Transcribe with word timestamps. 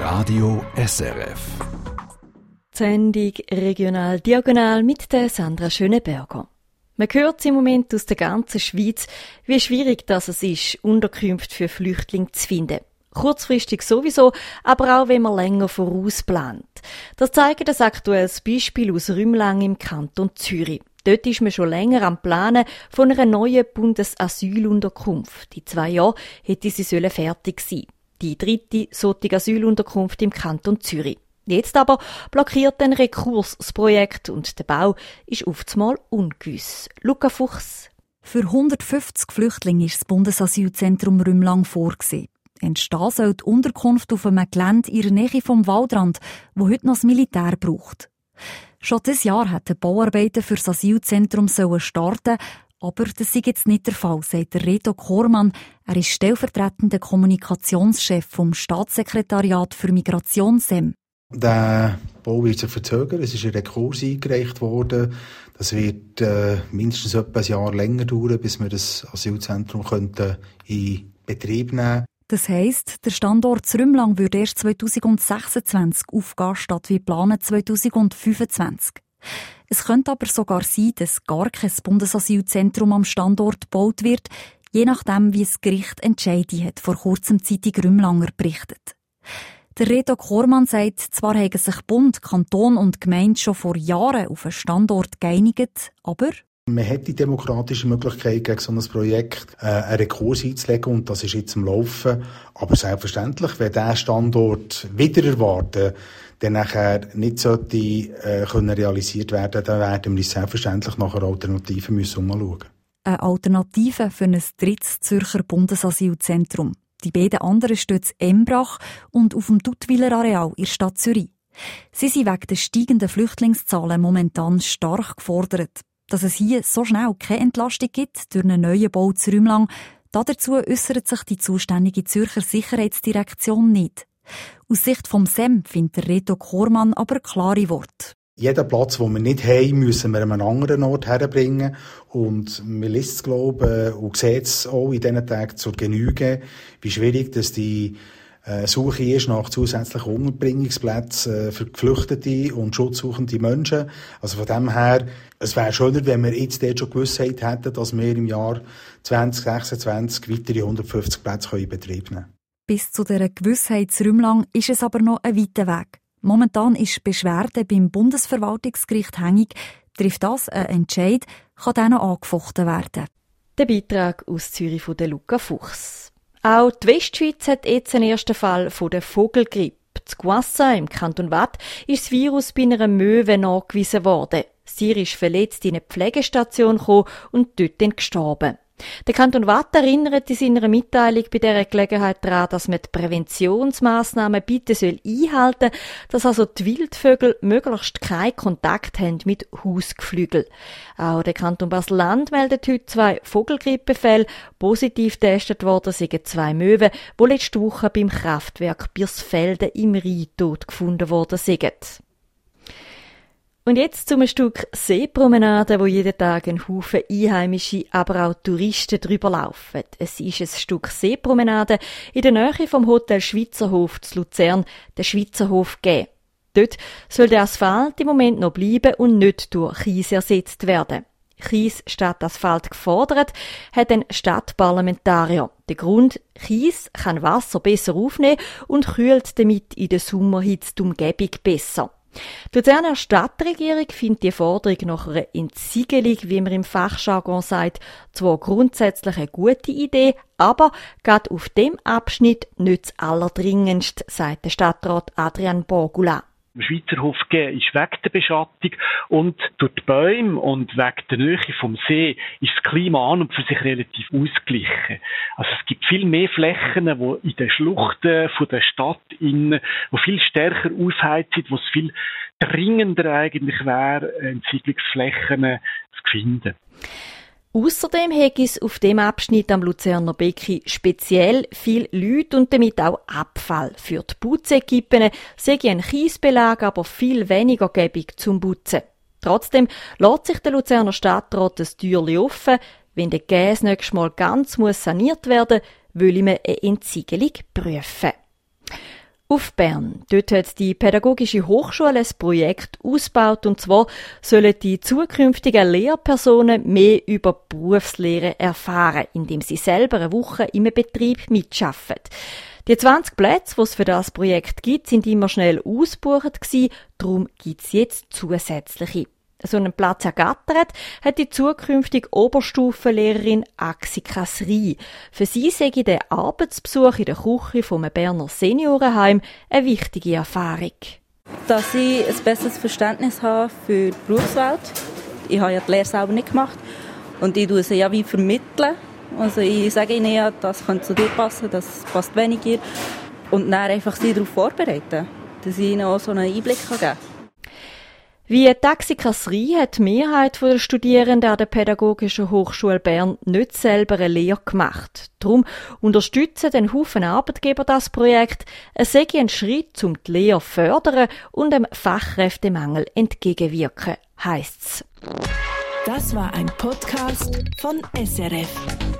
Radio 0.00 0.64
SRF. 0.76 1.40
Sendung 2.72 3.32
Regional 3.50 4.20
Diagonal 4.20 4.84
mit 4.84 5.12
der 5.12 5.28
Sandra 5.28 5.70
Schöneberger. 5.70 6.48
Man 6.96 7.08
hört 7.10 7.44
im 7.44 7.54
Moment 7.54 7.92
aus 7.92 8.06
der 8.06 8.16
ganzen 8.16 8.60
Schweiz, 8.60 9.08
wie 9.44 9.58
schwierig 9.58 10.06
das 10.06 10.28
es 10.28 10.44
ist, 10.44 10.78
Unterkünfte 10.84 11.52
für 11.52 11.68
Flüchtlinge 11.68 12.30
zu 12.30 12.46
finden. 12.46 12.78
Kurzfristig 13.10 13.82
sowieso, 13.82 14.32
aber 14.62 15.02
auch 15.02 15.08
wenn 15.08 15.22
man 15.22 15.34
länger 15.34 15.68
vorausplant. 15.68 16.80
Das 17.16 17.32
zeigt 17.32 17.66
das 17.66 17.80
aktuelles 17.80 18.40
Beispiel 18.40 18.94
aus 18.94 19.10
Rümlang 19.10 19.62
im 19.62 19.78
Kanton 19.78 20.30
Zürich. 20.36 20.82
Dort 21.02 21.26
ist 21.26 21.40
man 21.40 21.50
schon 21.50 21.70
länger 21.70 22.02
am 22.02 22.22
Planen 22.22 22.64
von 22.88 23.10
einer 23.10 23.26
neuen 23.26 23.64
Bundesasylunterkunft. 23.74 25.56
In 25.56 25.66
zwei 25.66 25.88
Jahren 25.88 26.14
hätte 26.44 26.70
sie 26.70 26.84
fertig 26.84 27.60
sein 27.60 27.86
Die 28.20 28.36
dritte 28.36 28.88
solche 28.90 29.36
Asylunterkunft 29.36 30.20
im 30.22 30.30
Kanton 30.30 30.80
Zürich. 30.80 31.18
Jetzt 31.46 31.76
aber 31.76 31.98
blockiert 32.30 32.82
ein 32.82 32.92
Rekurs 32.92 33.56
das 33.56 33.72
Projekt 33.72 34.28
und 34.28 34.58
der 34.58 34.64
Bau 34.64 34.96
ist 35.26 35.46
oftmals 35.46 36.00
ungewiss. 36.10 36.88
Luca 37.00 37.30
Fuchs. 37.30 37.90
Für 38.20 38.40
150 38.40 39.32
Flüchtlinge 39.32 39.86
ist 39.86 40.00
das 40.00 40.04
Bundesasylzentrum 40.04 41.20
Rümlang 41.20 41.64
vorgesehen. 41.64 42.28
Entstehen 42.60 43.10
soll 43.10 43.34
die 43.34 43.44
Unterkunft 43.44 44.12
auf 44.12 44.26
einem 44.26 44.44
Gelände 44.50 44.90
in 44.90 45.02
der 45.02 45.12
Nähe 45.12 45.40
vom 45.40 45.66
Waldrand, 45.66 46.18
wo 46.54 46.68
heute 46.68 46.86
noch 46.86 46.94
das 46.94 47.04
Militär 47.04 47.54
braucht. 47.58 48.10
Schon 48.80 49.00
dieses 49.06 49.24
Jahr 49.24 49.50
hat 49.50 49.68
der 49.68 49.74
Bauarbeiten 49.74 50.42
für 50.42 50.56
das 50.56 50.68
Asylzentrum 50.68 51.48
starten 51.48 52.36
aber 52.80 53.04
das 53.04 53.34
ist 53.34 53.46
jetzt 53.46 53.66
nicht 53.66 53.86
der 53.86 53.94
Fall, 53.94 54.20
sagt 54.22 54.54
der 54.54 54.64
Reto 54.64 54.94
Kormann. 54.94 55.52
Er 55.84 55.96
ist 55.96 56.08
stellvertretender 56.08 56.98
Kommunikationschef 56.98 58.24
vom 58.26 58.54
Staatssekretariat 58.54 59.74
für 59.74 59.92
Migration 59.92 60.60
SEM. 60.60 60.94
Der 61.30 61.98
Bau 62.22 62.42
wird 62.44 62.58
sich 62.58 62.70
verzögern. 62.70 63.22
Es 63.22 63.34
ist 63.34 63.44
ein 63.44 63.50
Rekurs 63.50 64.02
eingereicht 64.02 64.60
worden. 64.60 65.12
Das 65.56 65.74
wird 65.74 66.20
äh, 66.20 66.58
mindestens 66.70 67.14
etwa 67.14 67.40
ein 67.40 67.46
Jahr 67.46 67.74
länger 67.74 68.04
dauern, 68.04 68.38
bis 68.38 68.60
wir 68.60 68.68
das 68.68 69.06
Asylzentrum 69.12 69.84
in 70.66 71.12
Betrieb 71.26 71.72
nehmen 71.72 71.84
könnten. 71.84 72.04
Das 72.28 72.48
heisst, 72.48 73.06
der 73.06 73.10
Standort 73.10 73.64
Zrümlang 73.66 74.18
würde 74.18 74.38
erst 74.38 74.58
2026 74.58 76.04
aufgehen, 76.12 76.56
statt 76.56 76.88
wie 76.90 76.98
geplant 76.98 77.42
2025. 77.42 78.92
Es 79.68 79.84
könnte 79.84 80.12
aber 80.12 80.26
sogar 80.26 80.62
sein, 80.62 80.92
dass 80.96 81.24
gar 81.24 81.50
kein 81.50 81.72
Bundesasylzentrum 81.82 82.92
am 82.92 83.04
Standort 83.04 83.62
gebaut 83.62 84.02
wird, 84.02 84.28
je 84.72 84.84
nachdem, 84.84 85.34
wie 85.34 85.44
das 85.44 85.60
Gericht 85.60 86.00
entscheiden 86.00 86.64
hat, 86.64 86.80
vor 86.80 86.96
kurzem 86.96 87.42
Zeitung 87.42 87.72
Rümlanger 87.84 88.28
berichtet. 88.36 88.96
Der 89.78 89.88
Reto 89.88 90.16
Kormann 90.16 90.66
sagt, 90.66 91.00
zwar 91.00 91.36
haben 91.36 91.56
sich 91.56 91.82
Bund, 91.82 92.22
Kanton 92.22 92.76
und 92.76 93.00
Gemeinde 93.00 93.38
schon 93.38 93.54
vor 93.54 93.76
Jahren 93.76 94.26
auf 94.26 94.44
einen 94.44 94.52
Standort 94.52 95.20
geeinigt, 95.20 95.92
aber 96.02 96.30
man 96.74 96.88
hat 96.88 97.06
die 97.06 97.14
demokratische 97.14 97.86
Möglichkeit, 97.86 98.44
gegen 98.44 98.60
so 98.60 98.72
ein 98.72 98.78
Projekt 98.78 99.46
äh, 99.60 99.66
einen 99.66 99.96
Rekurs 99.96 100.44
einzulegen 100.44 100.92
und 100.92 101.10
das 101.10 101.24
ist 101.24 101.34
jetzt 101.34 101.56
im 101.56 101.64
Laufen. 101.64 102.22
Aber 102.54 102.76
selbstverständlich, 102.76 103.58
wenn 103.58 103.72
dieser 103.72 103.96
Standort 103.96 104.88
wieder 104.96 105.24
erwarten, 105.24 105.92
dann 106.38 106.52
nachher 106.52 107.00
nicht 107.14 107.38
sollte 107.38 107.76
äh, 107.76 108.46
können 108.46 108.70
realisiert 108.70 109.32
werden, 109.32 109.64
dann 109.64 109.80
werden 109.80 110.16
wir 110.16 110.24
selbstverständlich 110.24 110.96
nach 110.98 111.14
einer 111.14 111.26
Alternative 111.26 111.92
müssen 111.92 112.30
umschauen. 112.30 112.64
Eine 113.04 113.22
Alternative 113.22 114.10
für 114.10 114.24
ein 114.24 114.42
drittes 114.56 115.00
Zürcher 115.00 115.42
Bundesasylzentrum. 115.42 116.72
Die 117.04 117.10
beiden 117.10 117.40
anderen 117.40 117.76
stehen 117.76 118.00
in 118.18 118.30
Embrach 118.30 118.78
und 119.10 119.34
auf 119.34 119.46
dem 119.46 119.60
Duttwiler 119.60 120.12
Areal 120.12 120.52
in 120.56 120.64
der 120.64 120.70
Stadt 120.70 120.98
Zürich. 120.98 121.30
Sie 121.92 122.08
sind 122.08 122.26
wegen 122.26 122.46
der 122.48 122.56
steigenden 122.56 123.08
Flüchtlingszahlen 123.08 124.00
momentan 124.00 124.60
stark 124.60 125.16
gefordert 125.16 125.80
dass 126.08 126.22
es 126.22 126.34
hier 126.34 126.62
so 126.62 126.84
schnell 126.84 127.14
keine 127.18 127.40
Entlastung 127.40 127.90
gibt 127.92 128.34
durch 128.34 128.44
einen 128.44 128.62
neuen 128.62 128.90
Bau 128.90 129.12
zu 129.12 129.30
Räumlang, 129.30 129.68
dazu 130.10 130.54
äußert 130.54 131.06
sich 131.06 131.22
die 131.24 131.36
zuständige 131.36 132.04
Zürcher 132.04 132.40
Sicherheitsdirektion 132.40 133.70
nicht. 133.70 134.06
Aus 134.68 134.84
Sicht 134.84 135.08
vom 135.08 135.26
SEM 135.26 135.64
findet 135.64 136.08
Reto 136.08 136.36
Kormann 136.36 136.94
aber 136.94 137.20
klare 137.20 137.68
Worte. 137.68 138.14
Jeden 138.36 138.68
Platz, 138.68 138.98
den 138.98 139.12
wir 139.12 139.20
nicht 139.20 139.44
haben, 139.44 139.80
müssen 139.80 140.12
wir 140.12 140.22
an 140.22 140.32
einen 140.32 140.42
anderen 140.42 140.84
Ort 140.84 141.06
herbringen. 141.06 141.74
Und 142.08 142.62
man 142.64 142.88
liest 142.88 143.16
es, 143.16 143.22
glaube 143.24 143.90
ich, 143.90 144.00
und 144.00 144.16
sieht 144.16 144.44
es 144.44 144.66
auch 144.66 144.92
in 144.92 145.00
diesen 145.00 145.26
Tagen 145.26 145.56
zur 145.56 145.72
Genüge, 145.72 146.40
wie 146.80 146.90
schwierig 146.90 147.32
dass 147.32 147.52
die 147.52 147.96
Suche 148.66 149.02
ist 149.02 149.28
nach 149.28 149.50
zusätzlichen 149.50 150.14
Unterbringungsplätzen 150.14 151.48
äh, 151.48 151.52
für 151.52 151.66
Geflüchtete 151.66 152.54
und 152.54 152.74
schutzsuchende 152.74 153.38
Menschen. 153.38 153.90
Also 154.20 154.38
von 154.38 154.46
dem 154.46 154.72
her, 154.72 155.06
es 155.38 155.54
wäre 155.54 155.72
schöner, 155.72 156.06
wenn 156.06 156.24
wir 156.24 156.38
jetzt 156.38 156.62
dort 156.62 156.78
schon 156.78 156.90
Gewissheit 156.90 157.42
hätten, 157.42 157.72
dass 157.72 157.96
wir 157.96 158.16
im 158.16 158.26
Jahr 158.26 158.60
2026 159.02 160.30
weitere 160.30 160.60
150 160.60 161.22
Plätze 161.22 161.58
in 161.58 161.68
Betrieb 161.68 162.10
nehmen 162.10 162.24
können. 162.24 162.34
Bis 162.66 162.92
zu 162.92 163.04
dieser 163.04 163.28
Gewissheitsräumlang 163.28 164.46
ist 164.52 164.68
es 164.68 164.82
aber 164.82 165.00
noch 165.00 165.20
ein 165.22 165.36
weiter 165.36 165.66
Weg. 165.66 166.00
Momentan 166.20 166.74
ist 166.74 166.96
die 166.96 167.00
Beschwerde 167.04 167.64
beim 167.64 167.90
Bundesverwaltungsgericht 167.90 169.18
hängig. 169.18 169.54
Trifft 169.96 170.22
das 170.22 170.48
einen 170.48 170.66
Entscheid, 170.66 171.24
kann 171.56 171.74
dann 171.74 171.92
noch 171.92 172.02
angefochten 172.02 172.66
werden. 172.66 173.06
Der 173.56 173.66
Beitrag 173.66 174.26
aus 174.28 174.52
Zürich 174.52 174.82
von 174.82 174.96
der 174.96 175.08
Luca 175.08 175.38
Fuchs. 175.38 176.12
Auch 176.42 176.70
die 176.70 176.86
Westschweiz 176.86 177.48
hat 177.48 177.66
jetzt 177.66 177.94
einen 177.94 178.10
ersten 178.10 178.34
Fall 178.34 178.70
von 178.70 178.90
der 178.90 179.02
Vogelgrippe. 179.02 179.76
Zu 180.04 180.16
Guassa 180.16 180.74
im 180.74 180.88
Kanton 180.88 181.30
Watt 181.30 181.58
ist 181.86 182.04
das 182.04 182.10
Virus 182.12 182.52
bei 182.52 182.62
einer 182.62 182.88
Möwe 182.88 183.36
nachgewiesen 183.36 184.04
worden. 184.04 184.44
Sie 184.64 184.92
ist 184.92 185.14
verletzt 185.14 185.64
in 185.64 185.74
eine 185.74 185.80
Pflegestation 185.80 186.78
gekommen 186.78 187.08
und 187.32 187.58
dort 187.58 187.96
gestorben. 187.96 188.58
Der 189.06 189.14
Kanton 189.14 189.46
Watt 189.46 189.74
erinnert 189.74 190.30
in 190.30 190.36
seiner 190.36 190.68
Mitteilung 190.68 191.24
bei 191.30 191.38
dieser 191.38 191.64
Gelegenheit 191.64 192.18
daran, 192.22 192.48
dass 192.50 192.68
man 192.68 192.78
die 192.84 192.88
Präventionsmaßnahmen 192.90 194.42
bitte 194.44 194.74
soll 194.74 195.00
einhalten 195.06 195.70
soll, 195.70 195.80
dass 196.08 196.26
also 196.26 196.44
die 196.44 196.64
Wildvögel 196.64 197.36
möglichst 197.40 198.00
keinen 198.00 198.36
Kontakt 198.36 198.98
haben 198.98 199.18
mit 199.24 199.48
Hausgeflügel. 199.64 200.48
Auch 200.96 201.22
der 201.22 201.34
Kanton 201.34 201.68
Basel-Land 201.68 202.32
meldet 202.32 202.66
heute 202.68 202.86
zwei 202.86 203.20
Vogelgrippefälle. 203.22 204.26
Positiv 204.58 205.20
getestet 205.20 205.62
worden 205.62 205.92
sind 205.92 206.26
zwei 206.26 206.54
Möwen, 206.54 206.90
die 207.20 207.24
letzte 207.24 207.60
Woche 207.60 207.90
beim 207.90 208.08
Kraftwerk 208.08 208.94
Biersfelden 208.94 209.70
im 209.74 209.94
Rhein 209.94 210.26
tot 210.36 210.66
gefunden 210.66 211.10
worden 211.10 211.38
sind. 211.38 212.02
Und 213.68 213.76
jetzt 213.76 214.08
zum 214.08 214.26
Stück 214.26 214.66
Seepromenade, 214.72 215.78
wo 215.78 215.84
jeden 215.84 216.16
Tag 216.16 216.48
ein 216.48 216.66
Haufen 216.66 217.02
Einheimische, 217.10 217.84
aber 217.90 218.26
auch 218.26 218.34
Touristen 218.42 218.98
drüber 218.98 219.28
laufen. 219.28 219.82
Es 219.98 220.20
ist 220.20 220.40
ein 220.40 220.46
Stück 220.46 220.86
Seepromenade 220.86 221.78
in 222.14 222.22
der 222.22 222.32
Nähe 222.32 222.66
vom 222.66 222.86
Hotel 222.86 223.20
Schweizerhof 223.20 224.00
zu 224.00 224.20
Luzern, 224.20 224.64
der 224.96 225.02
Schweizerhof 225.02 225.82
geben. 225.82 226.08
Dort 226.54 226.78
soll 227.10 227.28
der 227.28 227.42
Asphalt 227.42 228.00
im 228.00 228.06
Moment 228.06 228.40
noch 228.40 228.52
bleiben 228.52 228.94
und 228.94 229.18
nicht 229.18 229.54
durch 229.54 229.80
Kies 229.80 230.12
ersetzt 230.12 230.66
werden. 230.66 231.04
Kies 231.38 231.82
statt 231.86 232.24
Asphalt 232.24 232.70
gefordert, 232.70 233.34
hat 233.72 233.92
ein 233.92 234.06
Stadtparlamentarier. 234.10 235.50
Der 235.68 235.76
Grund, 235.76 236.22
Kies 236.34 236.88
kann 236.94 237.20
Wasser 237.20 237.60
besser 237.60 237.94
aufnehmen 237.96 238.40
und 238.66 238.86
kühlt 238.86 239.38
damit 239.38 239.74
in 239.74 239.90
der 239.90 240.00
Sommerhitze 240.00 240.72
die 240.74 240.82
Umgebung 240.82 241.30
besser. 241.42 241.90
Die 242.54 242.58
Luzerner 242.58 242.96
Stadtregierung 242.96 243.86
findet 243.90 244.22
die 244.22 244.32
Forderung 244.32 244.78
nach 244.82 245.06
einer 245.06 245.26
Entsiegelung, 245.34 246.16
wie 246.22 246.40
man 246.40 246.52
im 246.52 246.64
Fachjargon 246.64 247.42
sagt, 247.42 247.80
zwar 248.12 248.38
grundsätzlich 248.38 249.16
eine 249.16 249.28
gute 249.28 249.70
Idee, 249.70 250.14
aber 250.36 250.72
gerade 251.02 251.30
auf 251.30 251.48
dem 251.50 251.78
Abschnitt 251.84 252.48
nicht 252.56 252.86
das 252.86 252.94
allerdringendst, 252.98 254.04
sagt 254.08 254.46
der 254.46 254.50
Stadtrat 254.50 255.12
Adrian 255.16 255.64
Borgula. 255.64 256.24
Schweizer 256.62 257.02
Hof 257.02 257.16
geben, 257.28 257.58
ist 257.58 257.74
wegen 257.74 258.02
der 258.04 258.10
Beschattung 258.10 258.70
und 259.08 259.40
durch 259.58 259.72
die 259.74 259.82
Bäume 259.82 260.38
und 260.38 260.76
wegen 260.76 261.06
der 261.10 261.18
Nähe 261.18 261.54
vom 261.60 261.78
See 261.86 262.16
ist 262.40 262.52
das 262.56 262.70
Klima 262.70 263.12
an 263.12 263.22
und 263.22 263.34
für 263.34 263.42
sich 263.42 263.62
relativ 263.62 264.06
ausgeglichen. 264.12 265.00
Also 265.36 265.50
es 265.58 265.66
gibt 265.66 265.84
viel 265.86 266.04
mehr 266.04 266.28
Flächen, 266.28 266.98
wo 266.98 267.14
in 267.14 267.36
den 267.36 267.50
Schluchten 267.50 268.28
von 268.30 268.48
der 268.48 268.60
Stadt 268.60 269.00
in, 269.20 269.60
wo 269.90 269.96
viel 269.98 270.20
stärker 270.20 270.70
aufheizt 270.78 271.32
sind, 271.34 271.50
wo 271.50 271.56
es 271.56 271.68
viel 271.72 271.92
dringender 272.38 273.12
eigentlich 273.12 273.64
wäre, 273.64 274.12
Entsiedlungsflächen 274.20 275.58
zu 275.92 276.10
finden. 276.10 276.54
Außerdem 277.54 278.10
hätte 278.10 278.42
es 278.42 278.60
auf 278.60 278.78
dem 278.78 278.98
Abschnitt 278.98 279.50
am 279.50 279.62
Luzerner 279.62 280.12
Becken 280.12 280.60
speziell 280.66 281.48
viel 281.50 281.88
Leute 281.92 282.36
und 282.36 282.52
damit 282.52 282.78
auch 282.80 283.00
Abfall. 283.06 283.72
Für 283.76 284.02
die 284.02 284.14
Putzekippen 284.20 285.10
sei 285.36 285.58
ein 285.64 285.80
Kiesbelag 285.80 286.62
aber 286.62 286.84
viel 286.84 287.28
weniger 287.28 287.70
gäbig 287.70 288.20
zum 288.20 288.38
Putzen. 288.38 288.82
Trotzdem 289.22 289.66
lässt 289.98 290.26
sich 290.26 290.38
der 290.40 290.52
Luzerner 290.52 290.92
Stadtrat 290.92 291.58
das 291.58 291.76
Türli 291.76 292.18
offen. 292.18 292.58
Wenn 292.94 293.10
der 293.10 293.20
Gas 293.20 293.62
nächstes 293.62 293.94
Mal 293.94 294.10
ganz 294.10 294.58
muss 294.58 294.84
saniert 294.84 295.26
werden, 295.26 295.60
will 295.94 296.16
ich 296.18 296.22
mir 296.22 296.40
eine 296.46 296.62
Entsiegelung 296.62 297.32
prüfen. 297.54 298.12
Auf 299.30 299.52
Bern. 299.52 300.04
Dort 300.10 300.32
hat 300.32 300.58
die 300.58 300.72
Pädagogische 300.72 301.46
Hochschule 301.46 301.98
ein 301.98 302.06
Projekt 302.18 302.78
ausgebaut 302.82 303.44
und 303.44 303.60
zwar 303.60 303.86
sollen 304.22 304.54
die 304.62 304.80
zukünftigen 304.80 305.70
Lehrpersonen 305.70 306.66
mehr 306.66 307.06
über 307.06 307.34
Berufslehre 307.46 308.40
erfahren, 308.40 309.06
indem 309.12 309.42
sie 309.42 309.58
selber 309.58 309.98
eine 309.98 310.12
Woche 310.12 310.44
im 310.54 310.64
Betrieb 310.64 311.28
mitschaffen. 311.28 311.96
Die 312.68 312.78
20 312.78 313.16
Plätze, 313.16 313.56
die 313.56 313.60
es 313.60 313.74
für 313.74 313.84
das 313.84 314.10
Projekt 314.10 314.62
gibt, 314.62 314.86
sind 314.86 315.06
immer 315.06 315.28
schnell 315.28 315.60
ausgebucht 315.62 316.40
gewesen, 316.40 316.70
darum 316.96 317.28
gibt 317.36 317.60
es 317.60 317.72
jetzt 317.72 318.06
zusätzliche 318.08 319.08
so 319.46 319.56
einen 319.56 319.72
Platz 319.72 320.04
ergattert, 320.04 320.72
hat 321.04 321.18
die 321.18 321.30
zukünftige 321.30 322.08
Oberstufenlehrerin 322.10 323.44
Axi 323.56 324.00
Kasri. 324.00 324.76
Für 325.12 325.26
sie 325.26 325.50
sei 325.50 325.70
der 325.70 326.10
Arbeitsbesuch 326.10 326.98
in 326.98 327.04
der 327.04 327.16
Küche 327.16 327.62
vom 327.62 327.86
Berner 327.92 328.28
Seniorenheim 328.28 329.20
eine 329.48 329.66
wichtige 329.66 330.16
Erfahrung. 330.16 330.72
Dass 331.46 331.74
ich 331.74 332.06
ein 332.06 332.24
besseres 332.24 332.58
Verständnis 332.58 333.22
habe 333.22 333.50
für 333.66 333.90
die 333.90 333.96
Berufswelt. 334.06 334.60
Ich 335.28 335.38
habe 335.40 335.52
ja 335.52 335.60
die 335.60 335.70
Lehre 335.70 335.84
selber 335.84 336.12
nicht 336.12 336.30
gemacht. 336.30 336.58
Und 337.20 337.36
ich 337.36 337.46
tue 337.46 337.62
sie 337.62 337.76
ja 337.76 337.92
wie 337.92 338.02
vermitteln. 338.02 338.74
Also 339.18 339.40
ich 339.40 339.72
sage 339.72 339.94
ihnen 339.94 340.12
ja, 340.12 340.30
das 340.30 340.64
könnte 340.64 340.86
zu 340.86 340.94
dir 340.94 341.08
passen, 341.08 341.50
das 341.50 341.84
passt 341.92 342.14
weniger. 342.14 342.58
Und 343.30 343.50
dann 343.50 343.70
einfach 343.70 343.96
sie 343.96 344.12
darauf 344.12 344.28
vorbereiten, 344.28 345.06
dass 345.44 345.58
ich 345.58 345.72
ihnen 345.72 345.84
auch 345.84 345.98
so 346.00 346.10
einen 346.10 346.32
Einblick 346.32 346.58
geben 346.68 346.80
kann. 346.80 346.96
Wie 348.30 348.44
die 348.44 348.54
Taxikasserie 348.54 349.62
hat 349.62 349.78
die 349.78 349.82
Mehrheit 349.82 350.42
der 350.42 350.58
Studierenden 350.58 351.30
an 351.30 351.38
der 351.38 351.46
Pädagogischen 351.46 352.30
Hochschule 352.30 352.78
Bern 352.78 353.16
nicht 353.24 353.56
selber 353.56 353.94
eine 353.94 354.08
Lehre 354.08 354.42
gemacht. 354.44 355.10
Darum 355.18 355.46
unterstützen 355.80 356.50
den 356.50 356.74
Haufen 356.74 357.04
Arbeitgeber 357.04 357.64
das 357.64 357.88
Projekt. 357.88 358.44
Es 358.74 358.92
sei 358.92 359.06
ein 359.14 359.30
Schritt, 359.30 359.82
um 359.82 359.94
die 360.06 360.12
Lehre 360.12 360.42
fördern 360.42 361.08
und 361.32 361.54
dem 361.54 361.66
Fachkräftemangel 361.72 362.84
entgegenwirken, 362.94 363.96
heisst's. 364.22 364.84
Das 365.86 366.14
war 366.14 366.34
ein 366.34 366.50
Podcast 366.58 367.34
von 367.56 367.80
SRF. 367.94 368.97